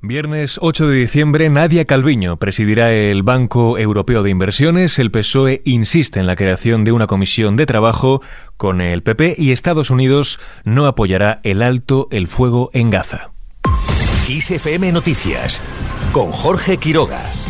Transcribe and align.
Viernes 0.00 0.60
8 0.62 0.86
de 0.86 0.96
diciembre, 0.96 1.50
Nadia 1.50 1.84
Calviño 1.84 2.36
presidirá 2.36 2.92
el 2.92 3.24
Banco 3.24 3.78
Europeo 3.78 4.22
de 4.22 4.30
Inversiones. 4.30 5.00
El 5.00 5.10
PSOE 5.10 5.60
insiste 5.64 6.20
en 6.20 6.28
la 6.28 6.36
creación 6.36 6.84
de 6.84 6.92
una 6.92 7.08
comisión 7.08 7.56
de 7.56 7.66
trabajo 7.66 8.22
con 8.56 8.80
el 8.80 9.02
PP 9.02 9.34
y 9.36 9.50
Estados 9.50 9.90
Unidos 9.90 10.38
no 10.62 10.86
apoyará 10.86 11.40
el 11.42 11.62
alto 11.62 12.06
el 12.12 12.28
fuego 12.28 12.70
en 12.74 12.90
Gaza. 12.90 13.32
XFM 14.28 14.92
Noticias 14.92 15.60
con 16.12 16.30
Jorge 16.30 16.76
Quiroga. 16.76 17.47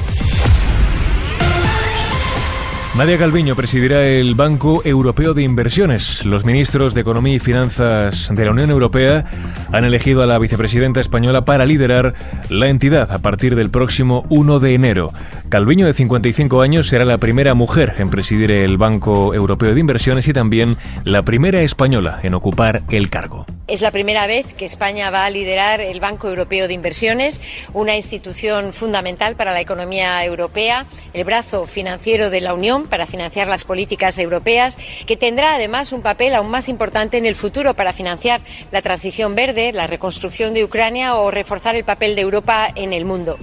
Nadia 2.99 3.17
Calviño 3.17 3.55
presidirá 3.55 4.05
el 4.05 4.35
Banco 4.35 4.83
Europeo 4.85 5.33
de 5.33 5.45
Inversiones. 5.45 6.27
Los 6.27 6.45
ministros 6.45 6.95
de 6.95 7.03
Economía 7.03 7.37
y 7.37 7.39
Finanzas 7.39 8.35
de 8.35 8.45
la 8.45 8.51
Unión 8.51 8.71
Europea 8.71 9.25
han 9.71 9.85
elegido 9.85 10.21
a 10.21 10.27
la 10.27 10.37
vicepresidenta 10.41 11.01
española 11.01 11.45
para 11.45 11.65
liderar 11.65 12.15
la 12.48 12.69
entidad 12.69 13.12
a 13.12 13.19
partir 13.19 13.55
del 13.55 13.71
próximo 13.71 14.27
1 14.30 14.59
de 14.59 14.75
enero. 14.75 15.12
Calviño, 15.48 15.87
de 15.87 15.95
55 15.95 16.61
años, 16.61 16.88
será 16.88 17.07
la 17.07 17.16
primera 17.16 17.55
mujer 17.55 17.95
en 17.97 18.11
presidir 18.11 18.51
el 18.51 18.77
Banco 18.77 19.33
Europeo 19.33 19.73
de 19.73 19.80
Inversiones 19.80 20.29
y 20.29 20.34
también 20.34 20.77
la 21.05 21.23
primera 21.23 21.62
española 21.62 22.20
en 22.23 22.34
ocupar 22.34 22.83
el 22.91 23.09
cargo. 23.09 23.47
Es 23.66 23.80
la 23.80 23.91
primera 23.91 24.27
vez 24.27 24.53
que 24.53 24.66
España 24.66 25.11
va 25.11 25.25
a 25.25 25.30
liderar 25.30 25.80
el 25.80 26.01
Banco 26.01 26.29
Europeo 26.29 26.69
de 26.69 26.75
Inversiones, 26.75 27.41
una 27.73 27.97
institución 27.97 28.75
fundamental 28.75 29.37
para 29.37 29.53
la 29.53 29.62
economía 29.62 30.23
europea, 30.23 30.84
el 31.15 31.25
brazo 31.25 31.67
financiero 31.67 32.28
de 32.28 32.42
la 32.42 32.53
Unión 32.53 32.87
para 32.87 33.06
financiar 33.06 33.48
las 33.48 33.65
políticas 33.65 34.19
europeas, 34.19 34.77
que 35.06 35.17
tendrá 35.17 35.55
además 35.55 35.92
un 35.92 36.03
papel 36.03 36.34
aún 36.34 36.51
más 36.51 36.69
importante 36.69 37.17
en 37.17 37.25
el 37.25 37.34
futuro 37.34 37.73
para 37.73 37.95
financiar 37.95 38.42
la 38.70 38.83
transición 38.83 39.34
verde, 39.34 39.73
la 39.73 39.87
reconstrucción 39.87 40.53
de 40.53 40.65
Ucrania 40.65 41.15
o 41.15 41.30
reforzar 41.30 41.75
el 41.75 41.84
papel 41.84 42.17
de 42.17 42.20
Europa 42.20 42.69
en 42.75 42.92
el 42.92 43.06
mundo. 43.06 43.39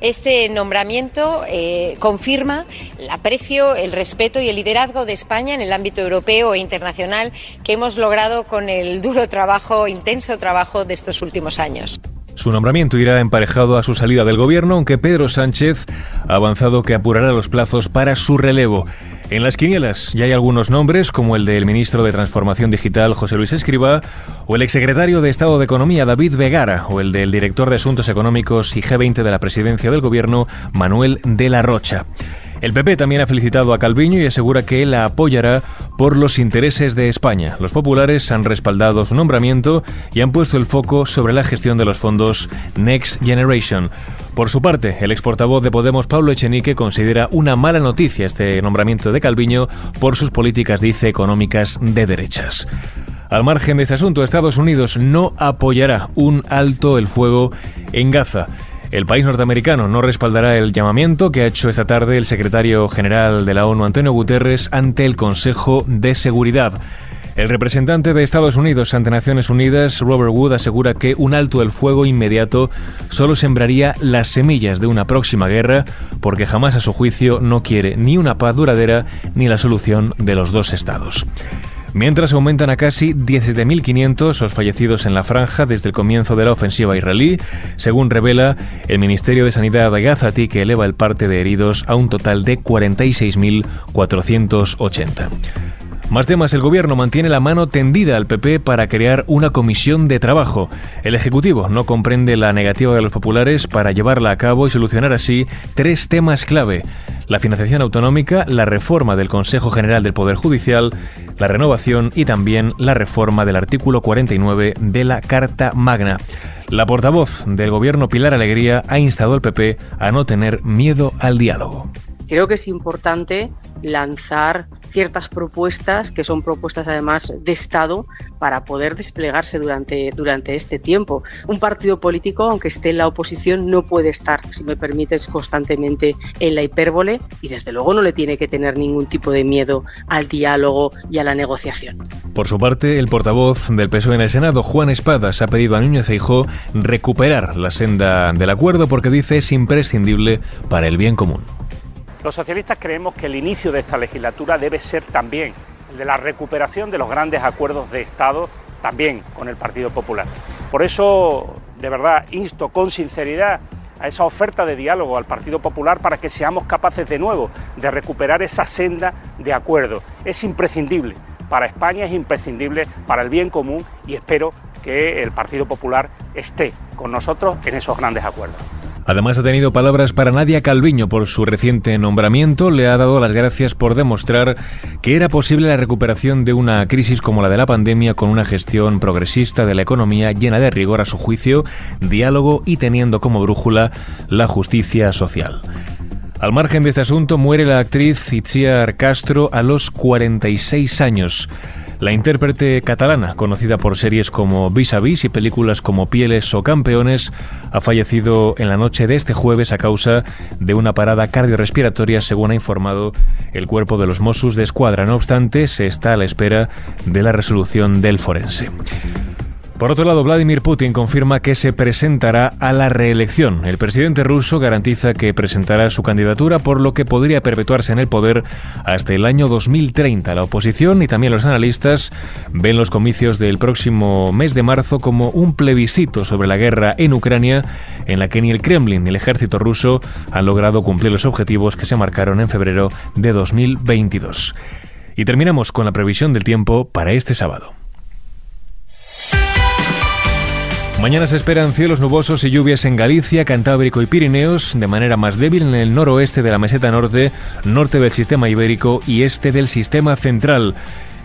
Este 0.00 0.48
nombramiento 0.48 1.42
eh, 1.46 1.96
confirma 1.98 2.64
el 2.98 3.10
aprecio, 3.10 3.74
el 3.74 3.92
respeto 3.92 4.40
y 4.40 4.48
el 4.48 4.56
liderazgo 4.56 5.04
de 5.04 5.12
España 5.12 5.54
en 5.54 5.60
el 5.60 5.72
ámbito 5.72 6.00
europeo 6.00 6.54
e 6.54 6.58
internacional 6.58 7.32
que 7.64 7.74
hemos 7.74 7.98
logrado 7.98 8.44
con 8.44 8.68
el 8.70 9.02
duro 9.02 9.28
trabajo, 9.28 9.88
intenso 9.88 10.38
trabajo 10.38 10.86
de 10.86 10.94
estos 10.94 11.20
últimos 11.20 11.58
años. 11.58 12.00
Su 12.34 12.50
nombramiento 12.50 12.96
irá 12.96 13.20
emparejado 13.20 13.76
a 13.76 13.82
su 13.82 13.94
salida 13.94 14.24
del 14.24 14.38
gobierno, 14.38 14.76
aunque 14.76 14.96
Pedro 14.96 15.28
Sánchez 15.28 15.84
ha 16.26 16.34
avanzado 16.34 16.82
que 16.82 16.94
apurará 16.94 17.32
los 17.32 17.50
plazos 17.50 17.90
para 17.90 18.16
su 18.16 18.38
relevo. 18.38 18.86
En 19.30 19.44
las 19.44 19.56
quinielas 19.56 20.12
ya 20.12 20.24
hay 20.24 20.32
algunos 20.32 20.70
nombres, 20.70 21.12
como 21.12 21.36
el 21.36 21.44
del 21.44 21.64
ministro 21.64 22.02
de 22.02 22.10
Transformación 22.10 22.72
Digital 22.72 23.14
José 23.14 23.36
Luis 23.36 23.52
Escriba, 23.52 24.00
o 24.46 24.56
el 24.56 24.62
exsecretario 24.62 25.20
de 25.20 25.30
Estado 25.30 25.56
de 25.60 25.66
Economía 25.66 26.04
David 26.04 26.34
Vegara, 26.34 26.88
o 26.88 27.00
el 27.00 27.12
del 27.12 27.30
director 27.30 27.70
de 27.70 27.76
Asuntos 27.76 28.08
Económicos 28.08 28.76
y 28.76 28.82
G20 28.82 29.22
de 29.22 29.30
la 29.30 29.38
Presidencia 29.38 29.92
del 29.92 30.00
Gobierno 30.00 30.48
Manuel 30.72 31.20
de 31.22 31.48
la 31.48 31.62
Rocha. 31.62 32.06
El 32.60 32.72
PP 32.74 32.96
también 32.96 33.22
ha 33.22 33.26
felicitado 33.26 33.72
a 33.72 33.78
Calviño 33.78 34.20
y 34.20 34.26
asegura 34.26 34.66
que 34.66 34.84
la 34.84 35.06
apoyará 35.06 35.62
por 35.96 36.16
los 36.16 36.38
intereses 36.38 36.94
de 36.94 37.08
España. 37.08 37.56
Los 37.58 37.72
populares 37.72 38.30
han 38.32 38.44
respaldado 38.44 39.04
su 39.04 39.14
nombramiento 39.14 39.82
y 40.12 40.20
han 40.20 40.32
puesto 40.32 40.58
el 40.58 40.66
foco 40.66 41.06
sobre 41.06 41.32
la 41.32 41.44
gestión 41.44 41.78
de 41.78 41.86
los 41.86 41.98
fondos 41.98 42.50
Next 42.76 43.24
Generation. 43.24 43.90
Por 44.34 44.48
su 44.48 44.62
parte, 44.62 44.96
el 45.00 45.10
ex 45.10 45.22
portavoz 45.22 45.62
de 45.62 45.70
Podemos, 45.70 46.06
Pablo 46.06 46.32
Echenique, 46.32 46.74
considera 46.74 47.28
una 47.32 47.56
mala 47.56 47.80
noticia 47.80 48.26
este 48.26 48.62
nombramiento 48.62 49.12
de 49.12 49.20
Calviño 49.20 49.68
por 49.98 50.16
sus 50.16 50.30
políticas, 50.30 50.80
dice, 50.80 51.08
económicas 51.08 51.78
de 51.80 52.06
derechas. 52.06 52.66
Al 53.28 53.44
margen 53.44 53.76
de 53.76 53.84
este 53.84 53.94
asunto, 53.94 54.24
Estados 54.24 54.56
Unidos 54.56 54.96
no 54.96 55.34
apoyará 55.36 56.10
un 56.14 56.42
alto 56.48 56.96
el 56.96 57.06
fuego 57.06 57.52
en 57.92 58.10
Gaza. 58.10 58.48
El 58.90 59.06
país 59.06 59.24
norteamericano 59.24 59.86
no 59.86 60.02
respaldará 60.02 60.56
el 60.56 60.72
llamamiento 60.72 61.30
que 61.30 61.42
ha 61.42 61.46
hecho 61.46 61.68
esta 61.68 61.84
tarde 61.84 62.16
el 62.16 62.26
secretario 62.26 62.88
general 62.88 63.46
de 63.46 63.54
la 63.54 63.66
ONU, 63.66 63.84
Antonio 63.84 64.10
Guterres, 64.12 64.68
ante 64.72 65.06
el 65.06 65.14
Consejo 65.14 65.84
de 65.86 66.16
Seguridad. 66.16 66.72
El 67.40 67.48
representante 67.48 68.12
de 68.12 68.22
Estados 68.22 68.56
Unidos 68.56 68.92
ante 68.92 69.10
Naciones 69.10 69.48
Unidas, 69.48 70.00
Robert 70.00 70.30
Wood, 70.30 70.52
asegura 70.52 70.92
que 70.92 71.14
un 71.16 71.32
alto 71.32 71.62
el 71.62 71.70
fuego 71.70 72.04
inmediato 72.04 72.68
solo 73.08 73.34
sembraría 73.34 73.94
las 74.02 74.28
semillas 74.28 74.78
de 74.78 74.86
una 74.86 75.06
próxima 75.06 75.48
guerra, 75.48 75.86
porque 76.20 76.44
jamás 76.44 76.76
a 76.76 76.80
su 76.80 76.92
juicio 76.92 77.40
no 77.40 77.62
quiere 77.62 77.96
ni 77.96 78.18
una 78.18 78.36
paz 78.36 78.56
duradera 78.56 79.06
ni 79.34 79.48
la 79.48 79.56
solución 79.56 80.12
de 80.18 80.34
los 80.34 80.52
dos 80.52 80.74
estados 80.74 81.26
mientras 81.92 82.32
aumentan 82.34 82.70
a 82.70 82.76
casi 82.76 83.14
17.500 83.14 84.40
los 84.40 84.52
fallecidos 84.52 85.06
en 85.06 85.14
la 85.14 85.24
franja 85.24 85.66
desde 85.66 85.88
el 85.88 85.92
comienzo 85.92 86.36
de 86.36 86.44
la 86.44 86.52
ofensiva 86.52 86.96
israelí, 86.96 87.36
según 87.74 88.10
revela 88.10 88.56
el 88.86 89.00
Ministerio 89.00 89.44
de 89.44 89.50
Sanidad 89.50 89.90
de 89.90 90.00
Gazati, 90.00 90.46
que 90.46 90.62
eleva 90.62 90.86
el 90.86 90.94
parte 90.94 91.26
de 91.26 91.40
heridos 91.40 91.84
a 91.88 91.96
un 91.96 92.08
total 92.08 92.44
de 92.44 92.60
46.480. 92.60 95.30
Más 96.10 96.26
temas, 96.26 96.52
el 96.54 96.60
gobierno 96.60 96.96
mantiene 96.96 97.28
la 97.28 97.38
mano 97.38 97.68
tendida 97.68 98.16
al 98.16 98.26
PP 98.26 98.58
para 98.58 98.88
crear 98.88 99.22
una 99.28 99.50
comisión 99.50 100.08
de 100.08 100.18
trabajo. 100.18 100.68
El 101.04 101.14
Ejecutivo 101.14 101.68
no 101.68 101.84
comprende 101.84 102.36
la 102.36 102.52
negativa 102.52 102.96
de 102.96 103.00
los 103.00 103.12
populares 103.12 103.68
para 103.68 103.92
llevarla 103.92 104.32
a 104.32 104.36
cabo 104.36 104.66
y 104.66 104.70
solucionar 104.70 105.12
así 105.12 105.46
tres 105.74 106.08
temas 106.08 106.46
clave. 106.46 106.82
La 107.28 107.38
financiación 107.38 107.80
autonómica, 107.80 108.44
la 108.48 108.64
reforma 108.64 109.14
del 109.14 109.28
Consejo 109.28 109.70
General 109.70 110.02
del 110.02 110.12
Poder 110.12 110.34
Judicial, 110.34 110.90
la 111.38 111.46
renovación 111.46 112.10
y 112.16 112.24
también 112.24 112.74
la 112.76 112.94
reforma 112.94 113.44
del 113.44 113.54
artículo 113.54 114.00
49 114.00 114.74
de 114.80 115.04
la 115.04 115.20
Carta 115.20 115.70
Magna. 115.76 116.18
La 116.70 116.86
portavoz 116.86 117.44
del 117.46 117.70
gobierno 117.70 118.08
Pilar 118.08 118.34
Alegría 118.34 118.82
ha 118.88 118.98
instado 118.98 119.34
al 119.34 119.42
PP 119.42 119.78
a 120.00 120.10
no 120.10 120.26
tener 120.26 120.64
miedo 120.64 121.12
al 121.20 121.38
diálogo. 121.38 121.88
Creo 122.26 122.48
que 122.48 122.54
es 122.54 122.66
importante 122.66 123.52
lanzar 123.82 124.66
ciertas 124.90 125.28
propuestas 125.28 126.10
que 126.12 126.24
son 126.24 126.42
propuestas 126.42 126.86
además 126.86 127.32
de 127.36 127.52
Estado 127.52 128.06
para 128.38 128.64
poder 128.64 128.94
desplegarse 128.94 129.58
durante, 129.58 130.10
durante 130.14 130.54
este 130.54 130.78
tiempo. 130.78 131.22
Un 131.46 131.58
partido 131.58 132.00
político, 132.00 132.44
aunque 132.44 132.68
esté 132.68 132.90
en 132.90 132.98
la 132.98 133.06
oposición, 133.06 133.70
no 133.70 133.86
puede 133.86 134.08
estar, 134.08 134.40
si 134.52 134.64
me 134.64 134.76
permites, 134.76 135.26
constantemente 135.26 136.16
en 136.40 136.54
la 136.54 136.62
hipérbole 136.62 137.20
y 137.40 137.48
desde 137.48 137.72
luego 137.72 137.94
no 137.94 138.02
le 138.02 138.12
tiene 138.12 138.36
que 138.36 138.48
tener 138.48 138.76
ningún 138.76 139.06
tipo 139.06 139.30
de 139.30 139.44
miedo 139.44 139.84
al 140.08 140.28
diálogo 140.28 140.92
y 141.10 141.18
a 141.18 141.24
la 141.24 141.34
negociación. 141.34 142.08
Por 142.34 142.48
su 142.48 142.58
parte, 142.58 142.98
el 142.98 143.08
portavoz 143.08 143.68
del 143.70 143.90
PSOE 143.90 144.14
en 144.14 144.20
el 144.22 144.30
Senado, 144.30 144.62
Juan 144.62 144.90
Espadas, 144.90 145.42
ha 145.42 145.46
pedido 145.46 145.76
a 145.76 145.80
Núñez 145.80 146.06
Feijó 146.06 146.46
recuperar 146.74 147.56
la 147.56 147.70
senda 147.70 148.32
del 148.32 148.50
acuerdo 148.50 148.88
porque 148.88 149.10
dice 149.10 149.38
es 149.38 149.52
imprescindible 149.52 150.40
para 150.68 150.88
el 150.88 150.96
bien 150.96 151.16
común. 151.16 151.59
Los 152.22 152.34
socialistas 152.34 152.76
creemos 152.78 153.14
que 153.14 153.26
el 153.26 153.34
inicio 153.34 153.72
de 153.72 153.80
esta 153.80 153.96
legislatura 153.96 154.58
debe 154.58 154.78
ser 154.78 155.02
también 155.04 155.54
el 155.90 155.96
de 155.96 156.04
la 156.04 156.18
recuperación 156.18 156.90
de 156.90 156.98
los 156.98 157.08
grandes 157.08 157.42
acuerdos 157.42 157.90
de 157.90 158.02
Estado, 158.02 158.48
también 158.82 159.22
con 159.34 159.48
el 159.48 159.56
Partido 159.56 159.88
Popular. 159.90 160.26
Por 160.70 160.82
eso, 160.82 161.54
de 161.78 161.88
verdad, 161.88 162.26
insto 162.30 162.68
con 162.68 162.90
sinceridad 162.90 163.60
a 163.98 164.06
esa 164.06 164.24
oferta 164.24 164.66
de 164.66 164.76
diálogo 164.76 165.16
al 165.16 165.24
Partido 165.24 165.60
Popular 165.60 166.00
para 166.00 166.18
que 166.18 166.28
seamos 166.28 166.64
capaces 166.64 167.08
de 167.08 167.18
nuevo 167.18 167.50
de 167.76 167.90
recuperar 167.90 168.42
esa 168.42 168.66
senda 168.66 169.14
de 169.38 169.54
acuerdo. 169.54 170.02
Es 170.24 170.44
imprescindible 170.44 171.14
para 171.48 171.66
España, 171.66 172.04
es 172.04 172.12
imprescindible 172.12 172.86
para 173.06 173.22
el 173.22 173.30
bien 173.30 173.48
común 173.48 173.84
y 174.06 174.14
espero 174.14 174.52
que 174.82 175.22
el 175.22 175.32
Partido 175.32 175.66
Popular 175.66 176.10
esté 176.34 176.72
con 176.96 177.10
nosotros 177.10 177.56
en 177.64 177.76
esos 177.76 177.96
grandes 177.96 178.24
acuerdos. 178.24 178.60
Además 179.06 179.38
ha 179.38 179.42
tenido 179.42 179.72
palabras 179.72 180.12
para 180.12 180.30
Nadia 180.30 180.62
Calviño 180.62 181.08
por 181.08 181.26
su 181.26 181.44
reciente 181.44 181.96
nombramiento. 181.98 182.70
Le 182.70 182.86
ha 182.86 182.96
dado 182.96 183.20
las 183.20 183.32
gracias 183.32 183.74
por 183.74 183.94
demostrar 183.94 184.56
que 185.02 185.16
era 185.16 185.28
posible 185.28 185.68
la 185.68 185.76
recuperación 185.76 186.44
de 186.44 186.52
una 186.52 186.86
crisis 186.86 187.20
como 187.20 187.42
la 187.42 187.48
de 187.48 187.56
la 187.56 187.66
pandemia 187.66 188.14
con 188.14 188.28
una 188.28 188.44
gestión 188.44 189.00
progresista 189.00 189.66
de 189.66 189.74
la 189.74 189.82
economía 189.82 190.32
llena 190.32 190.60
de 190.60 190.70
rigor 190.70 191.00
a 191.00 191.06
su 191.06 191.16
juicio, 191.16 191.64
diálogo 192.00 192.62
y 192.66 192.76
teniendo 192.76 193.20
como 193.20 193.40
brújula 193.40 193.90
la 194.28 194.46
justicia 194.46 195.12
social. 195.12 195.60
Al 196.40 196.52
margen 196.52 196.82
de 196.82 196.88
este 196.88 197.02
asunto, 197.02 197.36
muere 197.36 197.66
la 197.66 197.80
actriz 197.80 198.32
Itziar 198.32 198.96
Castro 198.96 199.50
a 199.52 199.62
los 199.62 199.90
46 199.90 201.00
años. 201.02 201.50
La 202.00 202.12
intérprete 202.12 202.80
catalana, 202.80 203.34
conocida 203.34 203.76
por 203.76 203.94
series 203.94 204.30
como 204.30 204.70
Vis 204.70 204.94
a 204.94 205.00
Vis 205.00 205.26
y 205.26 205.28
películas 205.28 205.82
como 205.82 206.06
Pieles 206.06 206.54
o 206.54 206.62
Campeones, 206.62 207.30
ha 207.70 207.82
fallecido 207.82 208.54
en 208.56 208.70
la 208.70 208.78
noche 208.78 209.06
de 209.06 209.16
este 209.16 209.34
jueves 209.34 209.70
a 209.70 209.76
causa 209.76 210.24
de 210.58 210.72
una 210.72 210.94
parada 210.94 211.28
cardiorrespiratoria, 211.28 212.22
según 212.22 212.52
ha 212.52 212.54
informado 212.54 213.12
el 213.52 213.66
cuerpo 213.66 213.98
de 213.98 214.06
los 214.06 214.20
Mossos 214.20 214.56
de 214.56 214.62
Escuadra. 214.62 215.04
No 215.04 215.14
obstante, 215.14 215.68
se 215.68 215.86
está 215.86 216.14
a 216.14 216.16
la 216.16 216.24
espera 216.24 216.70
de 217.04 217.22
la 217.22 217.32
resolución 217.32 218.00
del 218.00 218.18
forense. 218.18 218.70
Por 219.80 219.90
otro 219.90 220.04
lado, 220.04 220.22
Vladimir 220.22 220.60
Putin 220.60 220.92
confirma 220.92 221.40
que 221.40 221.54
se 221.54 221.72
presentará 221.72 222.52
a 222.60 222.74
la 222.74 222.90
reelección. 222.90 223.64
El 223.64 223.78
presidente 223.78 224.22
ruso 224.22 224.58
garantiza 224.58 225.14
que 225.14 225.32
presentará 225.32 225.88
su 225.88 226.02
candidatura, 226.02 226.58
por 226.58 226.82
lo 226.82 226.92
que 226.92 227.06
podría 227.06 227.42
perpetuarse 227.42 227.90
en 227.90 227.98
el 227.98 228.06
poder 228.06 228.44
hasta 228.84 229.14
el 229.14 229.24
año 229.24 229.48
2030. 229.48 230.34
La 230.34 230.42
oposición 230.42 231.02
y 231.02 231.06
también 231.06 231.32
los 231.32 231.46
analistas 231.46 232.12
ven 232.52 232.76
los 232.76 232.90
comicios 232.90 233.38
del 233.38 233.56
próximo 233.56 234.34
mes 234.34 234.52
de 234.52 234.62
marzo 234.62 234.98
como 235.00 235.30
un 235.30 235.54
plebiscito 235.54 236.26
sobre 236.26 236.46
la 236.46 236.58
guerra 236.58 236.94
en 236.98 237.14
Ucrania, 237.14 237.64
en 238.04 238.18
la 238.18 238.28
que 238.28 238.42
ni 238.42 238.50
el 238.50 238.60
Kremlin 238.60 239.04
ni 239.04 239.08
el 239.08 239.16
ejército 239.16 239.58
ruso 239.58 240.02
han 240.30 240.44
logrado 240.44 240.82
cumplir 240.82 241.10
los 241.10 241.24
objetivos 241.24 241.76
que 241.76 241.86
se 241.86 241.96
marcaron 241.96 242.42
en 242.42 242.50
febrero 242.50 242.90
de 243.14 243.32
2022. 243.32 244.54
Y 245.16 245.24
terminamos 245.24 245.72
con 245.72 245.86
la 245.86 245.92
previsión 245.92 246.34
del 246.34 246.44
tiempo 246.44 246.90
para 246.90 247.12
este 247.12 247.34
sábado. 247.34 247.79
Mañana 251.00 251.26
se 251.26 251.36
esperan 251.36 251.72
cielos 251.72 251.98
nubosos 251.98 252.44
y 252.44 252.50
lluvias 252.50 252.84
en 252.84 252.94
Galicia, 252.94 253.46
Cantábrico 253.46 254.02
y 254.02 254.06
Pirineos, 254.06 254.78
de 254.78 254.86
manera 254.86 255.16
más 255.16 255.38
débil 255.38 255.62
en 255.62 255.74
el 255.74 255.94
noroeste 255.94 256.42
de 256.42 256.50
la 256.50 256.58
meseta 256.58 256.90
norte, 256.90 257.32
norte 257.64 257.98
del 257.98 258.12
sistema 258.12 258.50
ibérico 258.50 259.00
y 259.06 259.22
este 259.22 259.50
del 259.50 259.66
sistema 259.68 260.14
central. 260.16 260.74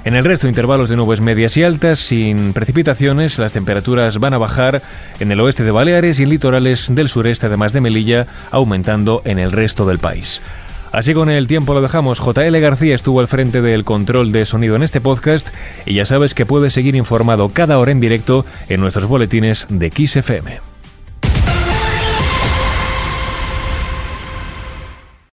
En 0.06 0.16
el 0.16 0.24
resto, 0.24 0.48
intervalos 0.48 0.88
de 0.88 0.96
nubes 0.96 1.20
medias 1.20 1.58
y 1.58 1.64
altas, 1.64 2.00
sin 2.00 2.54
precipitaciones, 2.54 3.38
las 3.38 3.52
temperaturas 3.52 4.18
van 4.20 4.34
a 4.34 4.38
bajar 4.38 4.82
en 5.20 5.32
el 5.34 5.42
oeste 5.42 5.66
de 5.66 5.72
Baleares 5.72 6.22
y 6.22 6.24
en 6.24 6.30
litorales 6.30 6.96
del 6.96 7.10
sureste, 7.10 7.48
además 7.48 7.74
de 7.74 7.82
Melilla, 7.82 8.28
aumentando 8.52 9.24
en 9.26 9.40
el 9.40 9.52
resto 9.52 9.86
del 9.86 10.00
país. 10.00 10.42
Así 10.96 11.14
con 11.14 11.30
el 11.30 11.48
tiempo 11.48 11.74
lo 11.74 11.82
dejamos. 11.82 12.20
JL 12.20 12.58
García 12.62 12.96
estuvo 12.96 13.20
al 13.20 13.28
frente 13.28 13.62
del 13.62 13.84
control 13.84 14.32
de 14.32 14.46
sonido 14.46 14.78
en 14.78 14.84
este 14.84 15.02
podcast 15.02 15.50
y 15.86 15.96
ya 15.96 16.06
sabes 16.06 16.34
que 16.34 16.46
puedes 16.46 16.72
seguir 16.72 16.96
informado 16.96 17.50
cada 17.50 17.80
hora 17.80 17.92
en 17.92 18.00
directo 18.00 18.46
en 18.70 18.80
nuestros 18.80 19.06
boletines 19.10 19.68
de 19.70 19.92
XFM. 19.92 20.75